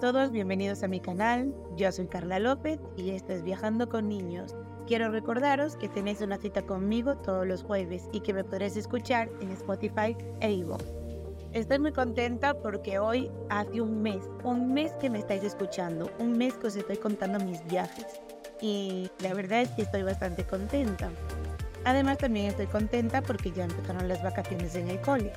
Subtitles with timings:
[0.00, 1.52] todos, bienvenidos a mi canal.
[1.76, 4.54] Yo soy Carla López y esto es Viajando con Niños.
[4.86, 9.28] Quiero recordaros que tenéis una cita conmigo todos los jueves y que me podréis escuchar
[9.40, 10.78] en Spotify e Ivo.
[11.52, 16.38] Estoy muy contenta porque hoy hace un mes, un mes que me estáis escuchando, un
[16.38, 18.06] mes que os estoy contando mis viajes
[18.60, 21.10] y la verdad es que estoy bastante contenta.
[21.84, 25.32] Además también estoy contenta porque ya empezaron las vacaciones en el cole.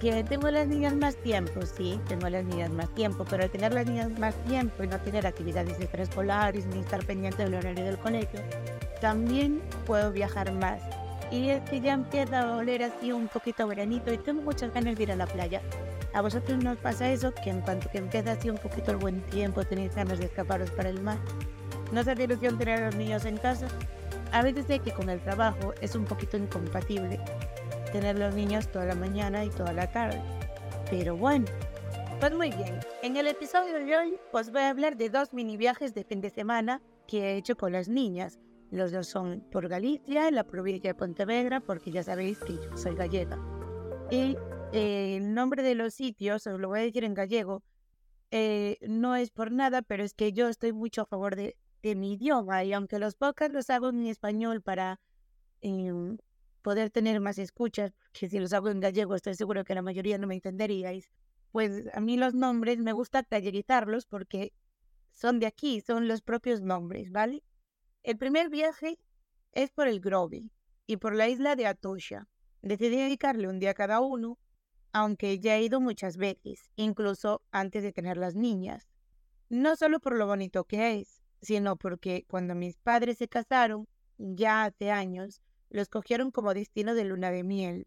[0.00, 3.74] Que tengo las niñas más tiempo, sí, tengo las niñas más tiempo, pero al tener
[3.74, 7.98] las niñas más tiempo y no tener actividades extraescolares ni estar pendiente del horario del
[7.98, 8.40] colegio,
[9.02, 10.80] también puedo viajar más.
[11.30, 14.96] Y es que ya empieza a oler así un poquito veranito y tengo muchas ganas
[14.96, 15.60] de ir a la playa.
[16.14, 17.34] ¿A vosotros no os pasa eso?
[17.34, 20.70] Que en cuanto que empieza así un poquito el buen tiempo, tenéis ganas de escaparos
[20.70, 21.18] para el mar.
[21.92, 23.68] ¿No hace ilusión tener a los niños en casa?
[24.32, 27.20] A veces sé que con el trabajo es un poquito incompatible
[27.92, 30.20] tener los niños toda la mañana y toda la tarde.
[30.90, 31.46] Pero bueno,
[32.20, 32.80] pues muy bien.
[33.02, 36.20] En el episodio de hoy os voy a hablar de dos mini viajes de fin
[36.20, 38.38] de semana que he hecho con las niñas.
[38.70, 42.76] Los dos son por Galicia, en la provincia de Pontevedra, porque ya sabéis que yo
[42.76, 43.38] soy gallega.
[44.10, 44.36] Y
[44.72, 47.62] eh, el nombre de los sitios, os lo voy a decir en gallego,
[48.30, 51.94] eh, no es por nada, pero es que yo estoy mucho a favor de, de
[51.96, 55.00] mi idioma y aunque los podcasts los hago en español para
[55.62, 56.18] em,
[56.62, 60.18] poder tener más escuchas, que si los hago en gallego estoy seguro que la mayoría
[60.18, 61.10] no me entenderíais,
[61.52, 64.52] pues a mí los nombres me gusta galleguizarlos porque
[65.12, 67.42] son de aquí, son los propios nombres, ¿vale?
[68.02, 68.98] El primer viaje
[69.52, 70.50] es por el Grove
[70.86, 72.28] y por la isla de Atocha.
[72.62, 74.38] Decidí dedicarle un día a cada uno,
[74.92, 78.88] aunque ya he ido muchas veces, incluso antes de tener las niñas.
[79.48, 84.64] No solo por lo bonito que es, sino porque cuando mis padres se casaron, ya
[84.64, 85.40] hace años,
[85.70, 87.86] lo escogieron como destino de luna de miel,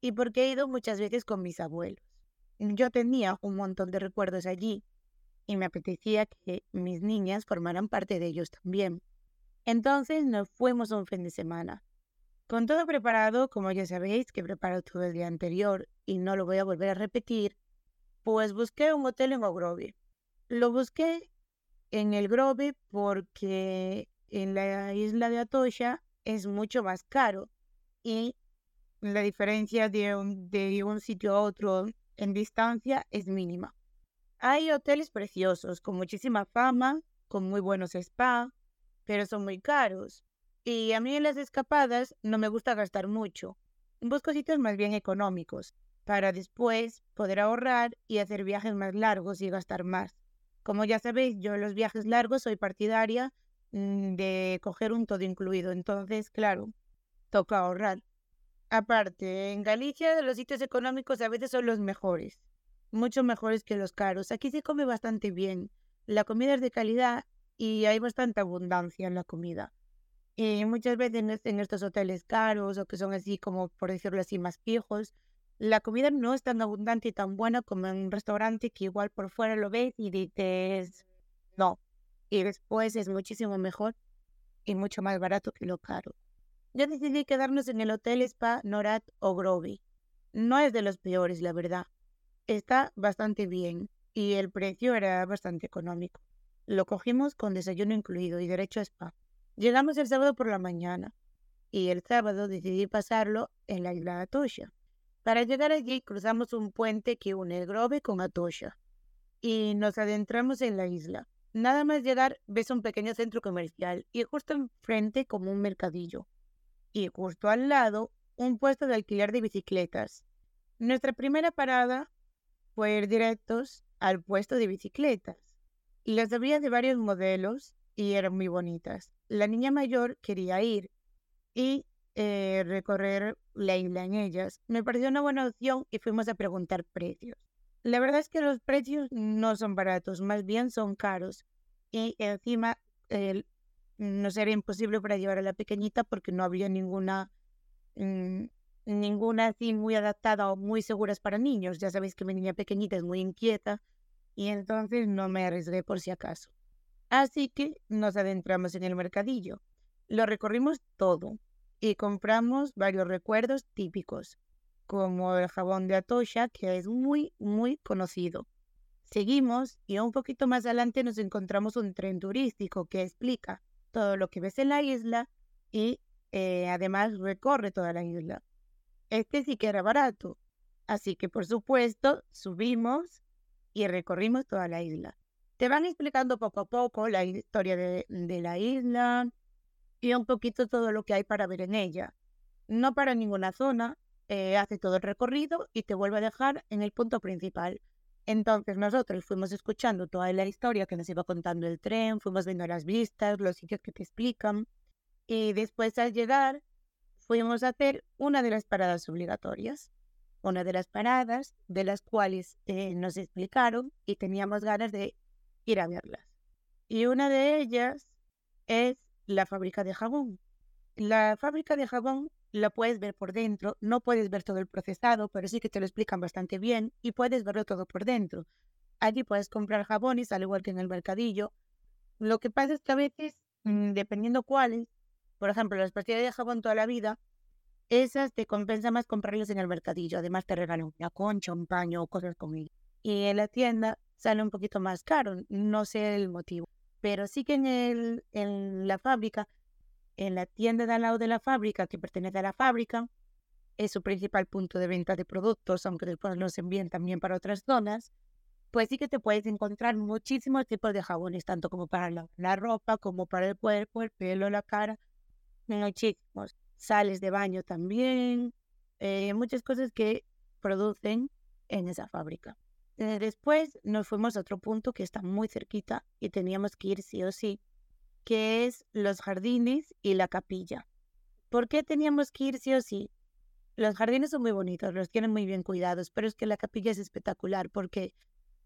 [0.00, 2.02] y porque he ido muchas veces con mis abuelos.
[2.58, 4.82] Yo tenía un montón de recuerdos allí,
[5.46, 9.02] y me apetecía que mis niñas formaran parte de ellos también.
[9.64, 11.82] Entonces nos fuimos un fin de semana.
[12.46, 16.46] Con todo preparado, como ya sabéis que preparo todo el día anterior y no lo
[16.46, 17.56] voy a volver a repetir,
[18.22, 19.96] pues busqué un hotel en Ogrove.
[20.48, 21.30] Lo busqué
[21.90, 27.48] en el Grove porque en la isla de Atocha es mucho más caro
[28.02, 28.36] y
[29.00, 33.74] la diferencia de un, de un sitio a otro en distancia es mínima.
[34.38, 38.52] Hay hoteles preciosos con muchísima fama, con muy buenos spa,
[39.04, 40.24] pero son muy caros.
[40.64, 43.56] Y a mí en las escapadas no me gusta gastar mucho.
[44.00, 49.50] Busco sitios más bien económicos, para después poder ahorrar y hacer viajes más largos y
[49.50, 50.16] gastar más.
[50.62, 53.32] Como ya sabéis, yo en los viajes largos soy partidaria
[53.72, 55.72] de coger un todo incluido.
[55.72, 56.72] Entonces, claro,
[57.30, 58.02] toca ahorrar.
[58.70, 62.38] Aparte, en Galicia los sitios económicos a veces son los mejores,
[62.90, 64.32] mucho mejores que los caros.
[64.32, 65.70] Aquí se come bastante bien,
[66.06, 67.24] la comida es de calidad
[67.56, 69.72] y hay bastante abundancia en la comida.
[70.36, 74.38] Y muchas veces en estos hoteles caros o que son así como, por decirlo así,
[74.38, 75.14] más fijos,
[75.58, 79.10] la comida no es tan abundante y tan buena como en un restaurante que igual
[79.10, 81.06] por fuera lo ves y dices
[81.56, 81.80] no.
[82.28, 83.94] Y después es muchísimo mejor
[84.64, 86.14] y mucho más barato que lo caro.
[86.74, 89.80] Yo decidí quedarnos en el Hotel Spa Norat o Grove.
[90.32, 91.86] No es de los peores, la verdad.
[92.46, 96.20] Está bastante bien y el precio era bastante económico.
[96.66, 99.14] Lo cogimos con desayuno incluido y derecho a spa.
[99.56, 101.14] Llegamos el sábado por la mañana
[101.70, 104.72] y el sábado decidí pasarlo en la isla de.
[105.22, 108.76] Para llegar allí cruzamos un puente que une el Grove con Atocha
[109.40, 111.28] y nos adentramos en la isla.
[111.56, 116.28] Nada más llegar ves un pequeño centro comercial y justo enfrente como un mercadillo.
[116.92, 120.22] Y justo al lado un puesto de alquiler de bicicletas.
[120.78, 122.10] Nuestra primera parada
[122.74, 125.38] fue ir directos al puesto de bicicletas.
[126.04, 129.10] Las había de varios modelos y eran muy bonitas.
[129.28, 130.90] La niña mayor quería ir
[131.54, 131.86] y
[132.16, 134.60] eh, recorrer la isla en ellas.
[134.66, 137.45] Me pareció una buena opción y fuimos a preguntar precios.
[137.86, 141.44] La verdad es que los precios no son baratos, más bien son caros.
[141.92, 142.80] Y encima
[143.96, 147.30] no sería imposible para llevar a la pequeñita porque no había ninguna,
[147.94, 148.46] mm,
[148.86, 151.78] ninguna así muy adaptada o muy seguras para niños.
[151.78, 153.80] Ya sabéis que mi niña pequeñita es muy inquieta
[154.34, 156.50] y entonces no me arriesgué por si acaso.
[157.08, 159.62] Así que nos adentramos en el mercadillo.
[160.08, 161.38] Lo recorrimos todo,
[161.78, 164.38] y compramos varios recuerdos típicos,
[164.86, 168.46] como el jabón de Atocha, que es muy, muy conocido.
[169.04, 173.62] Seguimos y un poquito más adelante nos encontramos un tren turístico que explica
[173.92, 175.30] todo lo que ves en la isla
[175.70, 176.00] y
[176.32, 178.42] eh, además recorre toda la isla.
[179.10, 180.38] Este sí que era barato,
[180.86, 183.22] así que por supuesto subimos
[183.72, 185.16] y recorrimos toda la isla.
[185.56, 189.30] Te van explicando poco a poco la historia de, de la isla
[190.00, 192.14] y un poquito todo lo que hay para ver en ella.
[192.68, 193.96] No para ninguna zona,
[194.28, 197.80] eh, hace todo el recorrido y te vuelve a dejar en el punto principal.
[198.26, 202.66] Entonces nosotros fuimos escuchando toda la historia que nos iba contando el tren, fuimos viendo
[202.66, 204.66] las vistas, los sitios que te explican
[205.28, 206.62] y después al llegar
[207.18, 209.92] fuimos a hacer una de las paradas obligatorias,
[210.42, 215.14] una de las paradas de las cuales eh, nos explicaron y teníamos ganas de
[215.64, 216.26] ir a verlas.
[216.88, 218.08] Y una de ellas
[218.66, 218.96] es
[219.26, 220.38] la fábrica de jabón.
[220.96, 225.28] La fábrica de jabón la puedes ver por dentro, no puedes ver todo el procesado,
[225.28, 228.46] pero sí que te lo explican bastante bien y puedes verlo todo por dentro.
[229.00, 231.52] Allí puedes comprar jabones, al igual que en el mercadillo.
[232.18, 234.88] Lo que pasa es que a veces, mm, dependiendo cuáles,
[235.38, 237.18] por ejemplo, las pastillas de jabón toda la vida,
[237.88, 240.18] esas te compensa más comprarlas en el mercadillo.
[240.18, 242.70] Además, te regalan una concha, un paño o cosas como Y
[243.02, 246.66] en la tienda sale un poquito más caro, no sé el motivo.
[247.00, 249.48] Pero sí que en, el, en la fábrica
[250.16, 253.08] en la tienda de al lado de la fábrica, que pertenece a la fábrica,
[253.78, 257.62] es su principal punto de venta de productos, aunque después los envíen también para otras
[257.64, 258.12] zonas,
[258.70, 262.98] pues sí que te puedes encontrar muchísimos tipos de jabones, tanto como para la, ropa,
[262.98, 264.98] como para el cuerpo, el pelo, la cara,
[265.66, 266.56] muchísimos.
[266.76, 268.52] Sales de baño también,
[268.98, 270.24] eh, muchas cosas que
[270.60, 271.30] producen
[271.68, 272.56] en esa fábrica.
[272.98, 277.02] Eh, después nos fuimos a otro punto que está muy cerquita y teníamos que ir
[277.02, 277.60] sí o sí,
[278.26, 280.88] que es los jardines y la capilla.
[281.48, 283.08] ¿Por qué teníamos que ir sí o sí?
[283.76, 286.90] Los jardines son muy bonitos, los tienen muy bien cuidados, pero es que la capilla
[286.90, 288.12] es espectacular porque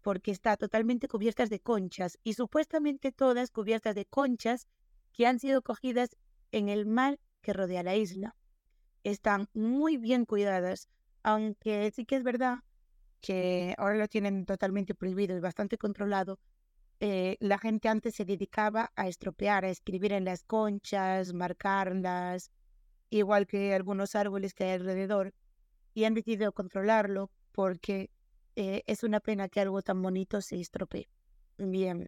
[0.01, 4.65] porque está totalmente cubiertas de conchas y supuestamente todas cubiertas de conchas
[5.13, 6.17] que han sido cogidas
[6.51, 8.35] en el mar que rodea la isla.
[9.03, 10.89] Están muy bien cuidadas,
[11.21, 12.63] aunque sí que es verdad
[13.19, 16.39] que ahora lo tienen totalmente prohibido y bastante controlado,
[17.03, 22.51] eh, la gente antes se dedicaba a estropear, a escribir en las conchas, marcarlas,
[23.09, 25.33] igual que algunos árboles que hay alrededor,
[25.95, 28.11] y han decidido controlarlo porque
[28.55, 31.09] eh, es una pena que algo tan bonito se estropee.
[31.57, 32.07] Bien,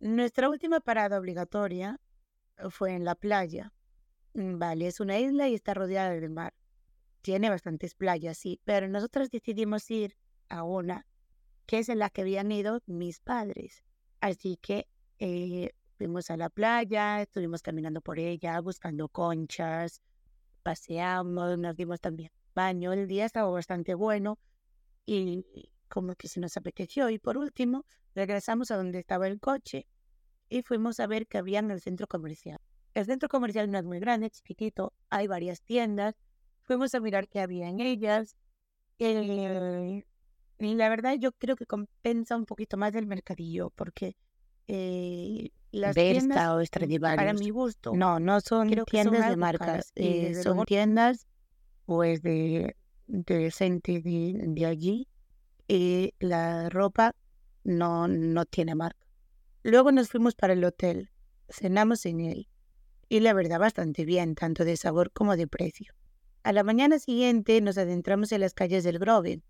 [0.00, 1.98] nuestra última parada obligatoria
[2.68, 3.72] fue en la playa.
[4.34, 6.52] Mm, vale, es una isla y está rodeada del mar.
[7.22, 10.14] Tiene bastantes playas, sí, pero nosotros decidimos ir
[10.50, 11.06] a una
[11.64, 13.85] que es en la que habían ido mis padres.
[14.26, 14.88] Así que
[15.20, 20.02] eh, fuimos a la playa, estuvimos caminando por ella, buscando conchas,
[20.64, 22.92] paseamos, nos dimos también baño.
[22.92, 24.40] El día estaba bastante bueno
[25.04, 27.08] y como que se nos apeteció.
[27.08, 27.84] Y por último,
[28.16, 29.86] regresamos a donde estaba el coche
[30.48, 32.58] y fuimos a ver qué había en el centro comercial.
[32.94, 36.16] El centro comercial no es muy grande, chiquitito, hay varias tiendas.
[36.62, 38.34] Fuimos a mirar qué había en ellas.
[38.98, 40.04] Eh,
[40.58, 44.16] y la verdad yo creo que compensa un poquito más del mercadillo, porque
[44.68, 50.64] eh, las tiendas, o para mi gusto, no, no son tiendas de marcas, eh, son
[50.64, 51.26] tiendas
[51.84, 52.76] pues de,
[53.06, 55.08] de gente de, allí
[55.68, 57.14] y la ropa
[57.64, 59.06] no, no tiene marca.
[59.62, 61.10] Luego nos fuimos para el hotel,
[61.48, 62.48] cenamos en él
[63.08, 65.94] y la verdad bastante bien, tanto de sabor como de precio.
[66.42, 69.42] A la mañana siguiente nos adentramos en las calles del Grove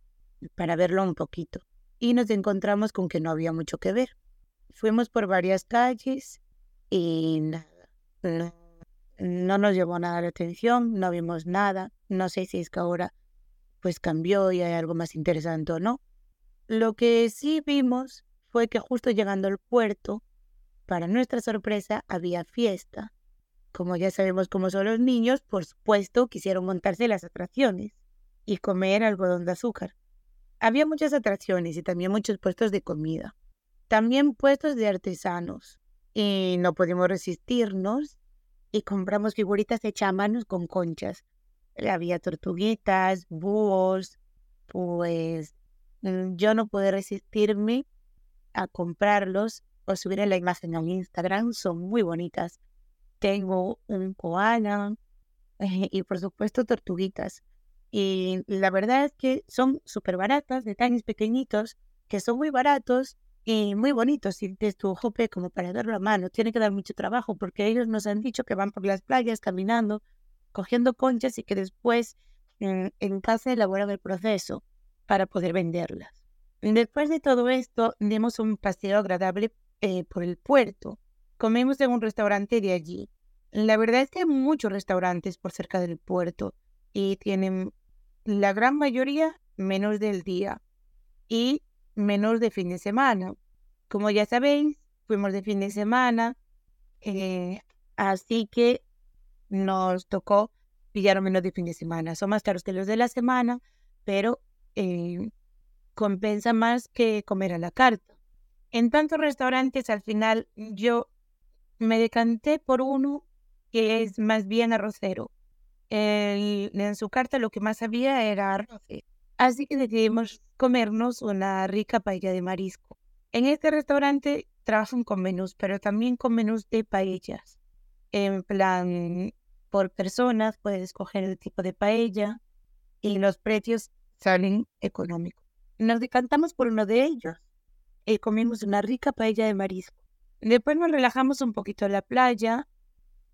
[0.55, 1.61] para verlo un poquito
[1.99, 4.11] y nos encontramos con que no había mucho que ver.
[4.75, 6.41] Fuimos por varias calles
[6.91, 8.53] y nada,
[9.19, 13.15] no, nos llevó nada la atención, no vimos nada, no sé si es que ahora
[13.81, 16.01] pues cambió y hay algo más interesante o no.
[16.67, 20.23] Lo que sí vimos fue que justo llegando al puerto,
[20.87, 23.13] para nuestra sorpresa, había fiesta.
[23.73, 27.93] Como ya sabemos cómo son los niños, por supuesto quisieron montarse las atracciones
[28.45, 29.95] y comer algodón de azúcar.
[30.59, 33.37] Había muchas atracciones y también muchos puestos de comida.
[33.89, 35.79] También puestos de artesanos.
[36.15, 38.17] Y no pudimos resistirnos
[38.73, 41.25] y compramos figuritas hechas a manos con conchas.
[41.77, 44.19] Había tortuguitas, búhos,
[44.67, 45.55] pues
[46.01, 47.87] mm, yo no pude resistirme
[48.55, 51.53] a comprarlos o subir la imagen a Instagram.
[51.53, 52.61] Son muy bonitas.
[53.19, 54.95] Tengo un koala
[55.59, 57.43] y por supuesto tortuguitas.
[57.91, 61.77] Y la verdad es que son súper baratas, detalles pequeñitos,
[62.09, 64.43] que son muy baratos y muy bonitos.
[64.43, 67.67] Y de tu jope como para darlo a mano, tiene que dar mucho trabajo porque
[67.67, 70.03] ellos nos han dicho que van por las playas caminando,
[70.53, 72.17] cogiendo conchas y que después
[72.61, 74.63] mm, en casa elaboran el proceso
[75.07, 76.23] para poder venderlas.
[76.63, 80.99] Después de todo esto, dimos un paseo agradable eh, por el puerto.
[81.37, 83.09] Comimos en un restaurante de allí.
[83.53, 86.55] La verdad es que hay muchos restaurantes por cerca del puerto
[86.99, 87.75] y tienen
[88.25, 90.63] la gran mayoría menos del día
[91.29, 91.63] y
[91.95, 93.35] menos de fin de semana.
[93.89, 96.39] como ya sabéis, fuimos de fin de semana,
[97.03, 97.61] eh,
[97.97, 98.83] así que
[99.51, 100.51] nos tocó
[100.93, 102.15] pillar menos de fin de semana.
[102.15, 103.61] Son más caros que los de la semana,
[104.05, 104.41] pero
[104.75, 105.31] eh,
[105.95, 108.17] compensa más que comer a la carta.
[108.71, 111.11] En tantos restaurantes, al final yo
[111.79, 113.27] me decanté por uno
[113.71, 115.31] que es más bien arrocero.
[115.91, 118.81] En su carta lo que más había era arroz.
[119.39, 122.97] Así que decidimos comernos una rica paella de marisco.
[123.33, 127.59] En este restaurante trabajan con menús, pero también con menús de paellas.
[128.13, 129.33] En plan,
[129.69, 132.41] por personas puedes escoger el tipo de paella
[133.03, 135.45] y los precios salen económicos.
[135.79, 137.37] Nos decantamos por uno de ellos
[138.07, 140.03] y comimos una rica paella de marisco.
[140.41, 142.67] Después nos relajamos un poquito en la playa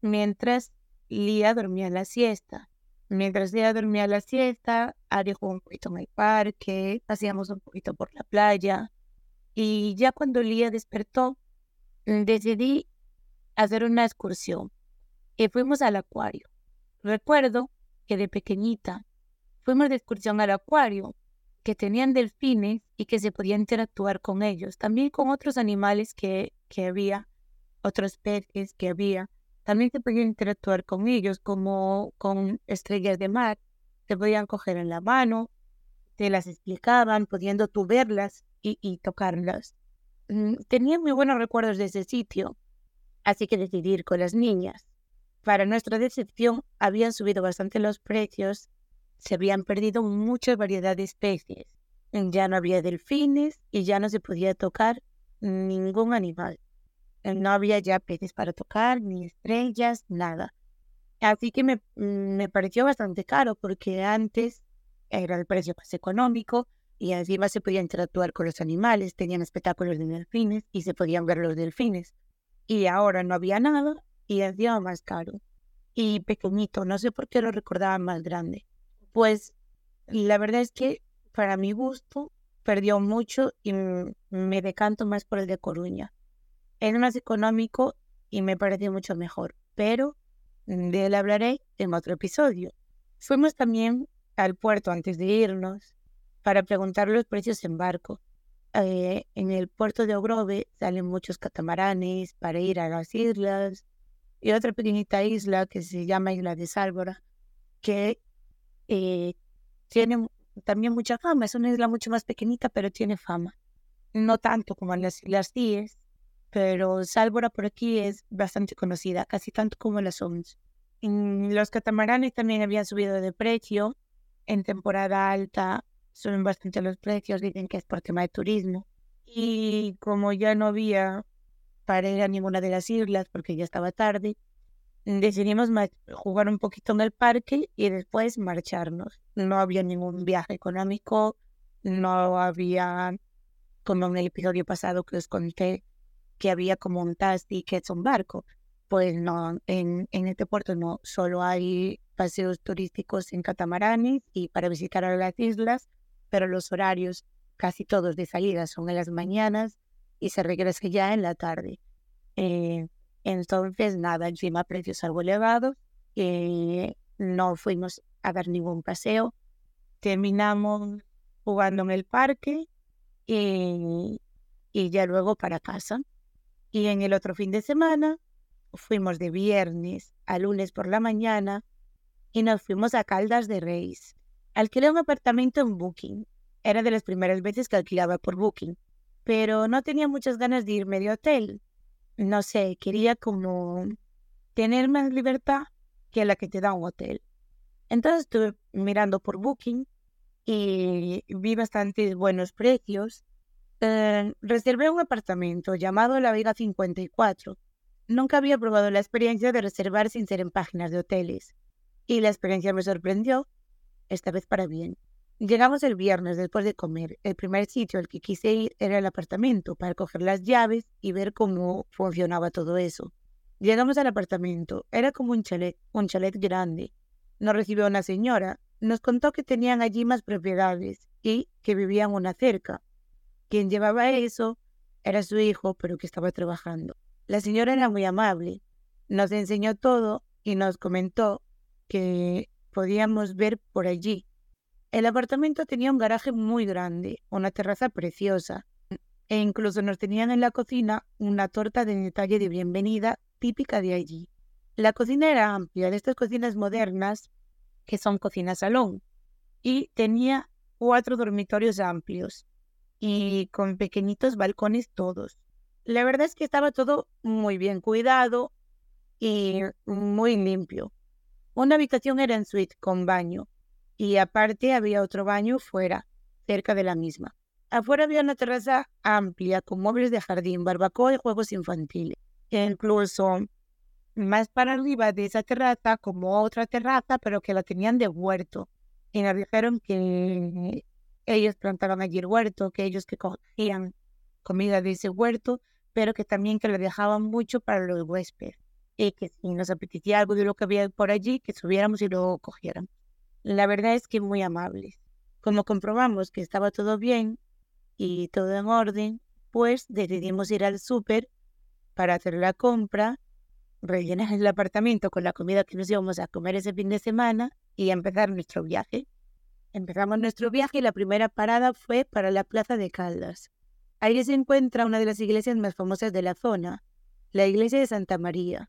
[0.00, 0.72] mientras
[1.12, 2.70] Lía dormía la siesta.
[3.08, 7.94] Mientras Lía dormía la siesta, Ari jugó un poquito en el parque, hacíamos un poquito
[7.94, 8.90] por la playa.
[9.54, 11.36] Y ya cuando Lía despertó,
[12.06, 12.88] decidí
[13.54, 14.72] hacer una excursión
[15.36, 16.48] y fuimos al acuario.
[17.02, 17.70] Recuerdo
[18.06, 19.04] que de pequeñita
[19.64, 21.14] fuimos de excursión al acuario,
[21.62, 26.52] que tenían delfines y que se podía interactuar con ellos, también con otros animales que,
[26.68, 27.28] que había,
[27.82, 29.30] otros peces que había.
[29.64, 33.58] También se podía interactuar con ellos, como con estrellas de mar.
[34.08, 35.50] Se podían coger en la mano,
[36.16, 39.74] te las explicaban, pudiendo tú verlas y, y tocarlas.
[40.28, 42.56] Mm, tenía muy buenos recuerdos de ese sitio,
[43.24, 44.84] así que decidí ir con las niñas.
[45.42, 48.68] Para nuestra decepción, habían subido bastante los precios,
[49.18, 51.66] se habían perdido mucha variedad de especies.
[52.12, 55.02] Ya no había delfines y ya no se podía tocar
[55.40, 56.58] ningún animal.
[57.24, 60.54] No había ya peces para tocar, ni estrellas, nada.
[61.20, 64.62] Así que me, me pareció bastante caro porque antes
[65.08, 66.66] era el precio más económico
[66.98, 71.26] y encima se podía interactuar con los animales, tenían espectáculos de delfines y se podían
[71.26, 72.14] ver los delfines.
[72.66, 75.40] Y ahora no había nada y encima más caro.
[75.94, 78.66] Y pequeñito, no sé por qué lo recordaba más grande.
[79.12, 79.52] Pues
[80.06, 81.02] la verdad es que
[81.32, 86.12] para mi gusto perdió mucho y me decanto más por el de Coruña.
[86.82, 87.94] Es más económico
[88.28, 90.16] y me pareció mucho mejor, pero
[90.66, 92.72] de él hablaré en otro episodio.
[93.20, 95.94] Fuimos también al puerto antes de irnos
[96.42, 98.20] para preguntar los precios en barco.
[98.74, 103.84] Eh, en el puerto de Ogrove salen muchos catamaranes para ir a las islas
[104.40, 107.22] y otra pequeñita isla que se llama Isla de Sálvora,
[107.80, 108.20] que
[108.88, 109.34] eh,
[109.86, 110.26] tiene
[110.64, 111.44] también mucha fama.
[111.44, 113.56] Es una isla mucho más pequeñita, pero tiene fama.
[114.12, 116.01] No tanto como las Islas Díez,
[116.52, 120.58] pero Sálvora por aquí es bastante conocida, casi tanto como las OMS.
[121.00, 123.96] Los catamaranes también habían subido de precio.
[124.44, 128.86] En temporada alta suben bastante los precios, dicen que es por tema de turismo.
[129.24, 131.24] Y como ya no había
[131.86, 134.36] para ir a ninguna de las islas porque ya estaba tarde,
[135.06, 135.70] decidimos
[136.12, 139.20] jugar un poquito en el parque y después marcharnos.
[139.34, 141.34] No había ningún viaje económico,
[141.82, 143.16] no había,
[143.84, 145.82] como en el episodio pasado que os conté,
[146.42, 148.44] que había como un taxi que es un barco.
[148.88, 154.68] Pues no, en, en este puerto no, solo hay paseos turísticos en catamaranes y para
[154.68, 155.88] visitar a las islas,
[156.30, 157.24] pero los horarios
[157.56, 159.78] casi todos de salida son en las mañanas
[160.18, 161.78] y se regresa ya en la tarde.
[162.34, 162.88] Eh,
[163.22, 165.76] entonces, nada, encima precios algo elevados,
[166.16, 169.32] eh, no fuimos a dar ningún paseo,
[170.00, 171.02] terminamos
[171.44, 172.66] jugando en el parque
[173.26, 174.20] y,
[174.72, 176.00] y ya luego para casa.
[176.72, 178.18] Y en el otro fin de semana
[178.74, 181.64] fuimos de viernes a lunes por la mañana
[182.32, 184.16] y nos fuimos a Caldas de Reis.
[184.54, 186.26] Alquilé un apartamento en Booking.
[186.64, 188.78] Era de las primeras veces que alquilaba por Booking,
[189.24, 191.60] pero no tenía muchas ganas de irme de hotel.
[192.16, 193.84] No sé, quería como
[194.54, 195.64] tener más libertad
[196.10, 197.22] que la que te da un hotel.
[197.88, 199.86] Entonces estuve mirando por Booking
[200.46, 203.24] y vi bastantes buenos precios.
[203.84, 207.58] Eh, reservé un apartamento llamado La Vega 54.
[208.06, 211.56] Nunca había probado la experiencia de reservar sin ser en páginas de hoteles.
[212.06, 213.48] Y la experiencia me sorprendió
[214.08, 214.96] esta vez para bien.
[215.40, 217.18] Llegamos el viernes después de comer.
[217.24, 221.10] El primer sitio al que quise ir era el apartamento para coger las llaves y
[221.10, 223.12] ver cómo funcionaba todo eso.
[223.58, 224.86] Llegamos al apartamento.
[224.92, 226.92] Era como un chalet, un chalet grande.
[227.40, 228.60] Nos recibió una señora.
[228.78, 232.80] Nos contó que tenían allí más propiedades y que vivían una cerca.
[233.52, 234.58] Quien llevaba eso
[235.04, 236.96] era su hijo, pero que estaba trabajando.
[237.26, 238.62] La señora era muy amable.
[239.08, 241.42] Nos enseñó todo y nos comentó
[241.86, 244.24] que podíamos ver por allí.
[244.90, 248.64] El apartamento tenía un garaje muy grande, una terraza preciosa.
[249.28, 253.92] e incluso nos tenían en la cocina una torta de detalle de bienvenida típica de
[253.92, 254.30] allí.
[254.76, 257.30] La cocina era amplia, de estas cocinas modernas
[257.84, 259.02] que son cocina salón,
[259.62, 262.46] y tenía cuatro dormitorios amplios
[263.04, 265.36] y con pequeñitos balcones todos.
[265.82, 268.52] La verdad es que estaba todo muy bien cuidado
[269.18, 270.92] y muy limpio.
[271.52, 273.48] Una habitación era en suite con baño
[273.96, 276.06] y aparte había otro baño fuera,
[276.46, 277.34] cerca de la misma.
[277.70, 282.18] Afuera había una terraza amplia con muebles de jardín, barbacoa y juegos infantiles.
[282.50, 283.40] Incluso
[284.14, 288.68] más para arriba de esa terraza, como otra terraza, pero que la tenían de huerto.
[289.10, 290.84] Y nos dijeron que
[291.26, 293.94] ellos plantaban allí huerto, que ellos que cogían
[294.42, 295.60] comida de ese huerto,
[295.92, 298.56] pero que también que lo dejaban mucho para los huéspedes.
[298.96, 302.08] Y que si nos apetecía algo de lo que había por allí, que subiéramos y
[302.08, 302.88] lo cogieran.
[303.42, 304.98] La verdad es que muy amables.
[305.40, 307.38] Como comprobamos que estaba todo bien,
[307.96, 311.28] y todo en orden, pues decidimos ir al súper
[311.94, 313.20] para hacer la compra,
[313.82, 317.50] rellenar el apartamento con la comida que nos íbamos a comer ese fin de semana
[317.76, 319.06] y empezar nuestro viaje.
[319.74, 323.50] Empezamos nuestro viaje y la primera parada fue para la Plaza de Caldas.
[324.00, 326.84] Ahí se encuentra una de las iglesias más famosas de la zona,
[327.32, 328.68] la iglesia de Santa María.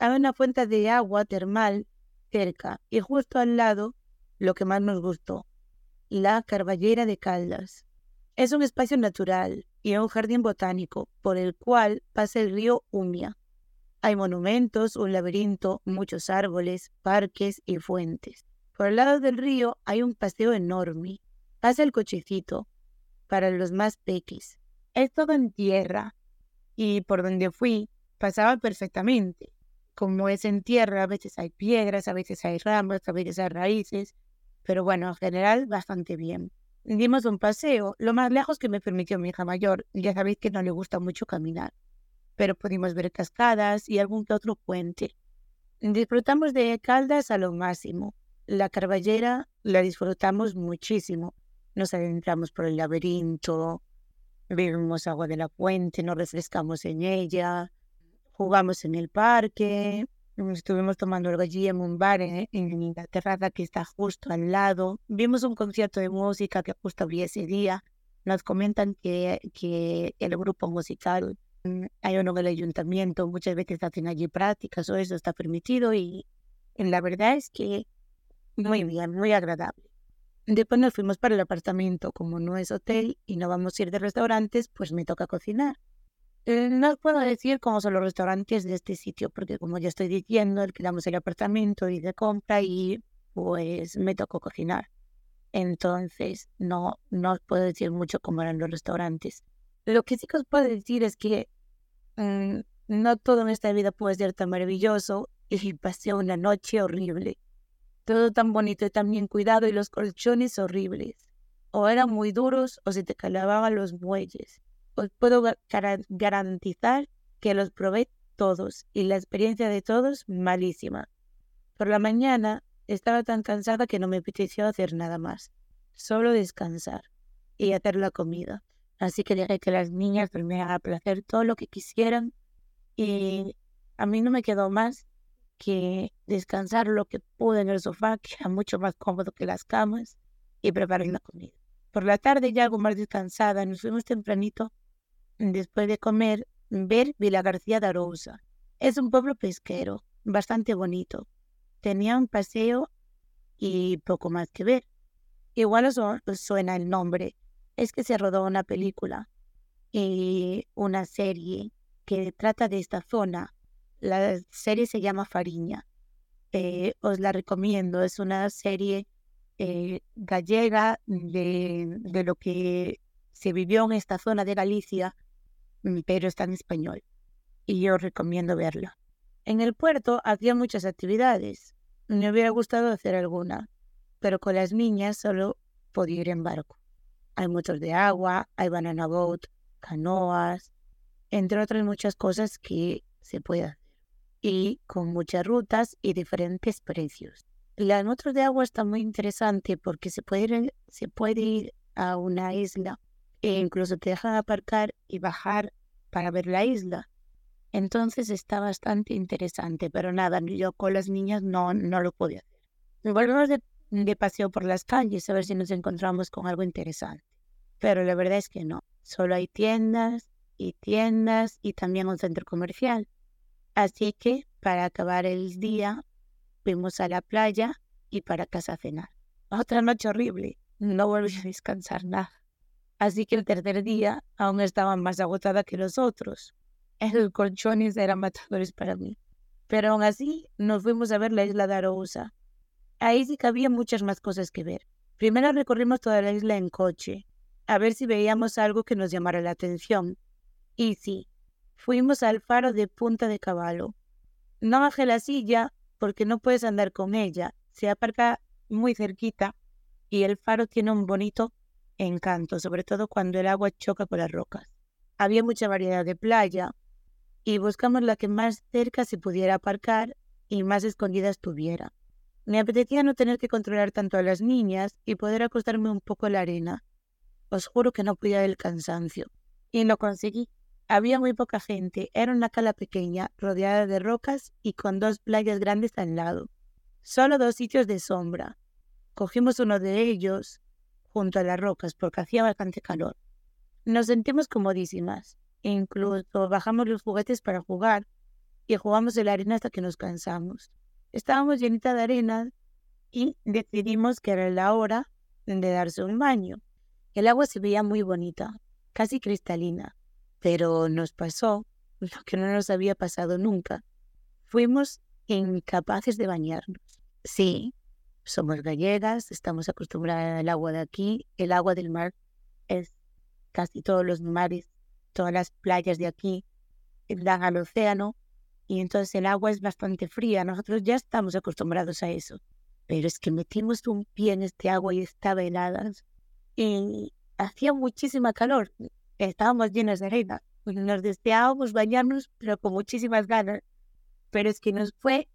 [0.00, 1.86] Hay una fuente de agua termal
[2.32, 3.94] cerca y justo al lado,
[4.38, 5.46] lo que más nos gustó,
[6.08, 7.84] la Carballera de Caldas.
[8.34, 13.36] Es un espacio natural y un jardín botánico por el cual pasa el río Umia.
[14.00, 18.44] Hay monumentos, un laberinto, muchos árboles, parques y fuentes.
[18.82, 21.20] Por el lado del río hay un paseo enorme.
[21.60, 22.66] Pasa el cochecito
[23.28, 24.58] para los más pequis.
[24.92, 26.16] Es todo en tierra
[26.74, 29.52] y por donde fui pasaba perfectamente.
[29.94, 33.50] Como es en tierra, a veces hay piedras, a veces hay ramas, a veces hay
[33.50, 34.16] raíces,
[34.64, 36.50] pero bueno, en general bastante bien.
[36.82, 39.86] Dimos un paseo, lo más lejos que me permitió mi hija mayor.
[39.92, 41.72] Ya sabéis que no le gusta mucho caminar,
[42.34, 45.14] pero pudimos ver cascadas y algún que otro puente.
[45.78, 48.16] Disfrutamos de Caldas a lo máximo.
[48.52, 51.32] La Carballera la disfrutamos muchísimo.
[51.74, 53.82] Nos adentramos por el laberinto,
[54.46, 57.72] bebimos agua de la fuente, nos refrescamos en ella,
[58.32, 60.04] jugamos en el parque,
[60.36, 65.00] Estuvimos tomando algo allí en un bar en, la terraza que está justo al lado.
[65.08, 67.82] Vimos un concierto de música que justo había ese día.
[68.26, 74.08] Nos comentan que, que el grupo musical mm, hay uno del ayuntamiento, muchas veces hacen
[74.08, 76.26] allí prácticas o eso está permitido y,
[76.76, 77.86] y la verdad es que
[78.56, 79.90] muy bien, muy agradable.
[80.46, 83.90] Después nos fuimos para el apartamento, como no es hotel y no vamos a ir
[83.90, 85.76] de restaurantes, pues me toca cocinar.
[86.46, 90.08] Eh, no puedo decir cómo son los restaurantes de este sitio, porque como ya estoy
[90.08, 93.02] diciendo, alquilamos el apartamento y de compra y
[93.34, 94.88] pues me tocó cocinar.
[95.52, 99.44] Entonces, no, no os puedo decir mucho cómo eran los restaurantes.
[99.84, 101.48] Lo que sí que os puedo decir es que
[102.16, 107.38] mm, no todo en esta vida puede ser tan maravilloso y pasé una noche horrible.
[108.04, 111.26] Todo tan bonito y tan bien cuidado y los colchones horribles.
[111.70, 114.62] O eran muy duros o se te calababan los muelles
[114.94, 115.42] os puedo
[116.08, 117.08] garantizar
[117.40, 121.08] que los probé todos y la experiencia de todos malísima.
[121.76, 125.50] Por la mañana estaba tan cansada que no me apeteció hacer nada más,
[125.94, 127.02] solo descansar
[127.56, 128.62] y hacer la comida.
[128.98, 132.32] Así que dejé que las niñas durmieran a placer todo lo que quisieran
[132.96, 133.56] y
[133.96, 135.06] a mí no me quedó más
[135.58, 139.64] que descansar lo que pude en el sofá, que era mucho más cómodo que las
[139.64, 140.18] camas,
[140.62, 141.52] y preparar la comida.
[141.90, 144.72] Por la tarde ya algo más descansada, nos fuimos tempranito
[145.38, 148.42] después de comer, ver Vila García de Arousa.
[148.78, 151.28] Es un pueblo pesquero, bastante bonito.
[151.80, 152.90] Tenía un paseo
[153.58, 154.84] y poco más que ver.
[155.54, 155.98] Igual os,
[156.40, 157.36] suena el nombre.
[157.76, 159.28] Es que se rodó una película
[159.90, 161.72] y una serie
[162.04, 163.54] que trata de esta zona.
[164.00, 165.86] La serie se llama Fariña.
[166.52, 168.02] Eh, os la recomiendo.
[168.02, 169.06] Es una serie
[169.58, 173.00] eh, gallega de, de, lo que
[173.32, 175.14] se vivió en esta zona de Galicia
[175.82, 177.02] Mm, pero está en español
[177.66, 178.98] y yo recomiendo verla.
[179.44, 181.74] En el puerto hacía muchas actividades.
[182.08, 183.68] Me hubiera gustado hacer alguna,
[184.20, 185.56] pero con las niñas solo
[185.92, 186.78] podía ir en barco.
[187.34, 189.46] Hay motos de agua, hay banana boat,
[189.80, 190.72] canoas,
[191.30, 193.81] entre otras muchas cosas que se puede hacer.
[194.42, 197.46] Y con muchas rutas y diferentes precios.
[197.76, 202.16] La motos de agua está muy interesante porque se puede ir, se puede ir a
[202.16, 202.98] una isla
[203.40, 205.72] e incluso te dejan aparcar y bajar
[206.10, 207.08] para ver la isla.
[207.70, 213.14] Entonces está bastante interesante, pero nada, yo con las niñas no, no lo podía hacer.
[213.14, 217.24] Volvemos de, de paseo por las calles a ver si nos encontramos con algo interesante.
[217.78, 218.82] Pero la verdad es que no.
[219.02, 220.28] Solo hay tiendas
[220.58, 223.08] y tiendas y también un centro comercial.
[223.74, 226.04] Así que para acabar el día
[226.62, 227.80] fuimos a la playa
[228.10, 229.10] y para casa a cenar.
[229.48, 230.58] Otra noche horrible.
[230.78, 232.42] No volví a descansar nada.
[232.98, 236.54] Así que el tercer día aún estaba más agotada que los otros.
[236.98, 239.18] El colchones eran matadores para mí.
[239.66, 242.34] Pero aún así nos fuimos a ver la isla de Arousa.
[242.98, 244.86] Ahí sí que había muchas más cosas que ver.
[245.16, 247.26] Primero recorrimos toda la isla en coche,
[247.66, 250.18] a ver si veíamos algo que nos llamara la atención.
[250.76, 251.28] Y sí,
[251.76, 253.94] fuimos al faro de Punta de Caballo.
[254.60, 257.54] No bajé la silla porque no puedes andar con ella.
[257.70, 259.54] Se aparca muy cerquita
[260.10, 261.52] y el faro tiene un bonito
[261.98, 264.68] encanto, sobre todo cuando el agua choca con las rocas.
[265.18, 266.72] Había mucha variedad de playa
[267.44, 270.16] y buscamos la que más cerca se pudiera aparcar
[270.48, 271.92] y más escondida estuviera.
[272.44, 276.26] Me apetecía no tener que controlar tanto a las niñas y poder acostarme un poco
[276.26, 276.84] en la arena.
[277.50, 279.30] Os juro que no podía el cansancio.
[279.70, 280.48] Y lo conseguí.
[280.92, 285.58] Había muy poca gente, era una cala pequeña, rodeada de rocas y con dos playas
[285.58, 286.50] grandes al lado.
[287.00, 288.58] Solo dos sitios de sombra.
[289.14, 290.60] Cogimos uno de ellos
[291.14, 293.16] junto a las rocas porque hacía bastante calor.
[293.86, 295.38] Nos sentimos comodísimas.
[295.62, 298.06] Incluso bajamos los juguetes para jugar
[298.66, 300.70] y jugamos en la arena hasta que nos cansamos.
[301.10, 302.50] Estábamos llenitas de arena
[303.10, 305.08] y decidimos que era la hora
[305.46, 306.58] de darse un baño.
[307.14, 308.60] El agua se veía muy bonita,
[308.92, 309.96] casi cristalina,
[310.42, 311.64] pero nos pasó
[312.00, 313.84] lo que no nos había pasado nunca.
[314.44, 316.82] Fuimos incapaces de bañarnos.
[317.24, 317.72] Sí,
[318.24, 321.26] somos gallegas, estamos acostumbradas al agua de aquí.
[321.38, 322.12] El agua del mar
[322.68, 322.92] es
[323.52, 324.68] casi todos los mares,
[325.12, 326.44] todas las playas de aquí
[327.08, 328.16] dan al océano
[328.66, 330.44] y entonces el agua es bastante fría.
[330.44, 332.38] Nosotros ya estamos acostumbrados a eso.
[332.86, 335.92] Pero es que metimos un pie en este agua y estaba helada
[336.56, 338.72] y hacía muchísima calor.
[339.28, 340.42] Estábamos llenas de arena.
[340.64, 343.62] Nos deseábamos bañarnos, pero con muchísimas ganas.
[344.30, 345.28] Pero es que nos fue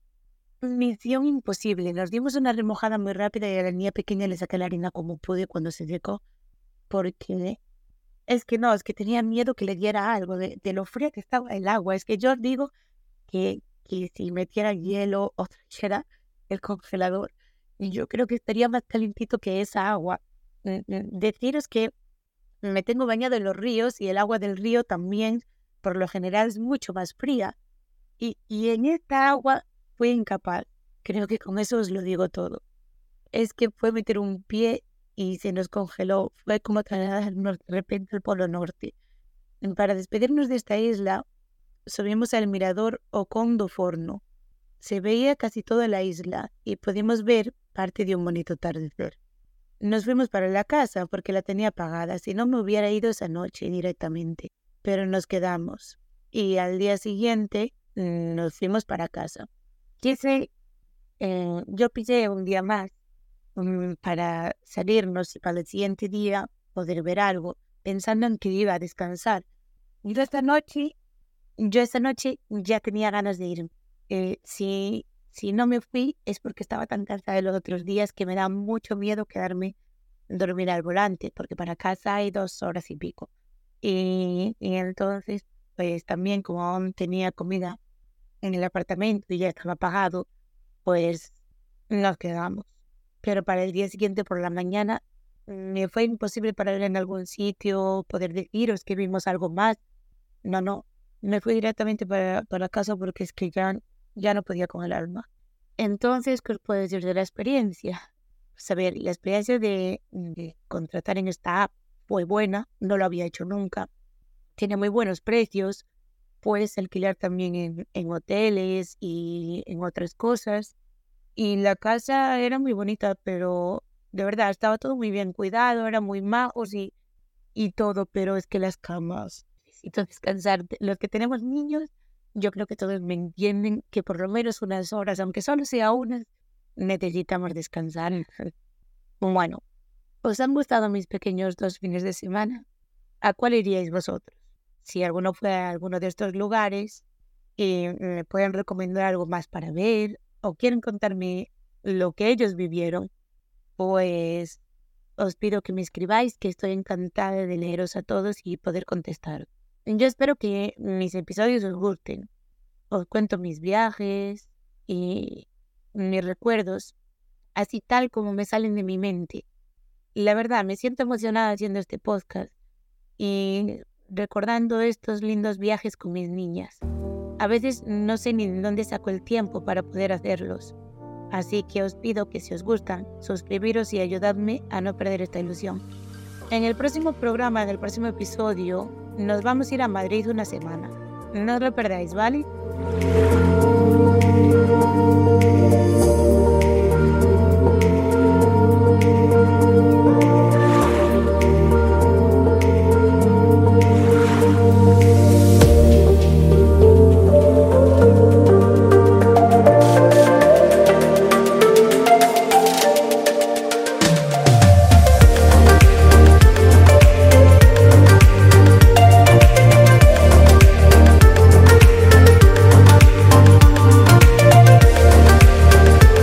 [0.62, 1.94] misión imposible.
[1.94, 4.92] Nos dimos una remojada muy rápida y a la niña pequeña le saqué la harina
[4.92, 6.22] como pude cuando se secó,
[6.88, 7.60] porque
[8.26, 11.22] es que no, es que tenía miedo que le diera algo de, lo fría que
[11.22, 11.96] estaba el agua.
[11.96, 12.72] Es que yo digo
[13.28, 16.06] que, que si metiera hielo o trajera
[16.50, 17.32] el congelador,
[17.80, 20.20] yo creo que estaría más calentito que esa agua.
[20.64, 21.92] Mm, mm, deciros que
[22.62, 25.44] me tengo bañado en los ríos y el agua del río también,
[25.82, 27.58] por lo general, es mucho más fría.
[28.18, 29.66] Y, y en esta agua
[29.96, 30.66] fui incapaz.
[31.04, 32.64] Creo que con eso os lo digo todo.
[33.32, 34.84] Es que fue meter un pie
[35.16, 36.34] y se nos congeló.
[36.46, 38.94] Fue como trasladarnos de repente al Polo Norte.
[39.76, 41.26] Para despedirnos de esta isla,
[41.86, 44.22] subimos al mirador Ocondo Forno.
[44.80, 49.18] Se veía casi toda la isla y pudimos ver parte de un bonito atardecer.
[49.80, 53.28] Nos fuimos para la casa porque la tenía pagada, si no me hubiera ido esa
[53.28, 54.52] noche directamente.
[54.82, 56.00] Pero nos quedamos
[56.32, 59.48] y al día siguiente mm, nos fuimos para casa
[60.00, 60.52] quise,
[61.20, 62.92] eh, yo pillé un día más
[63.56, 68.76] mm, para salirnos y para el siguiente día poder ver algo, pensando en que iba
[68.76, 69.44] a descansar.
[70.04, 70.96] Yo esta noche,
[71.58, 73.72] yo esta noche ya tenía ganas de ir.
[74.10, 75.06] Eh, si,
[75.38, 78.34] si no me fui es porque estaba tan cansada de los otros días que me
[78.34, 79.76] da mucho miedo quedarme
[80.30, 83.30] dormir al volante, porque para casa hay dos horas y pico.
[83.80, 85.46] Y, entonces,
[85.76, 87.80] pues también como aún tenía comida
[88.42, 90.28] en el apartamento y ya estaba pagado,
[90.84, 91.34] pues
[91.90, 92.66] nos quedamos.
[93.22, 95.04] Pero para el día siguiente por la mañana
[95.46, 99.78] me fue imposible parar en algún sitio, poder deciros que vimos algo más.
[100.42, 100.86] No, no,
[101.22, 103.76] me fui directamente para, para casa porque es que ya,
[104.18, 105.30] ya no podía con el alma.
[105.78, 108.12] Entonces, ¿qué os puedo decir de la experiencia?
[108.56, 110.02] Saber, la experiencia de,
[110.68, 111.72] contratar en esta app
[112.08, 113.90] fue buena, no lo había hecho nunca.
[114.56, 115.86] Tiene muy buenos precios,
[116.42, 120.76] puedes alquilar también en, hoteles y en otras cosas.
[121.36, 126.02] Y la casa era muy bonita, pero de verdad estaba todo muy bien cuidado, era
[126.02, 126.92] muy majos y,
[127.54, 130.66] y todo, pero es que las camas, necesito descansar.
[130.80, 131.92] Los que tenemos niños,
[132.38, 135.92] yo creo que todos me entienden que por lo menos unas horas, aunque solo sea
[135.92, 136.24] unas,
[136.76, 138.14] necesitamos descansar.
[139.20, 139.64] Bueno,
[140.22, 142.66] ¿os han gustado mis pequeños dos fines de semana?
[143.20, 144.38] ¿A cuál iríais vosotros?
[144.88, 147.04] si alguno fue a alguno de estos lugares
[147.58, 151.52] y me pueden recomendar algo más para ver o quieren contarme
[151.84, 153.12] lo que ellos vivieron,
[153.76, 154.62] pues
[155.18, 159.48] os pido que me escribáis, que estoy encantada de leeros a todos y poder contestar.
[159.90, 162.30] Yo espero que mis episodios os gusten.
[162.90, 164.50] Os cuento mis viajes
[164.86, 165.48] y
[165.94, 166.94] mis recuerdos,
[167.54, 169.46] así tal como me salen de mi mente.
[170.14, 172.52] la verdad me siento emocionada haciendo este podcast
[173.18, 176.80] y recordando estos lindos viajes con mis niñas.
[177.40, 180.76] A veces no sé ni de dónde saco el tiempo para poder hacerlos.
[181.32, 185.40] Así que os pido que si os gustan, suscribiros y ayudadme a no perder esta
[185.40, 185.82] ilusión.
[186.52, 190.46] En el próximo programa, en el próximo episodio, nos vamos a ir a Madrid una
[190.46, 190.90] semana.
[191.34, 192.46] No os lo perdáis, ¿vale?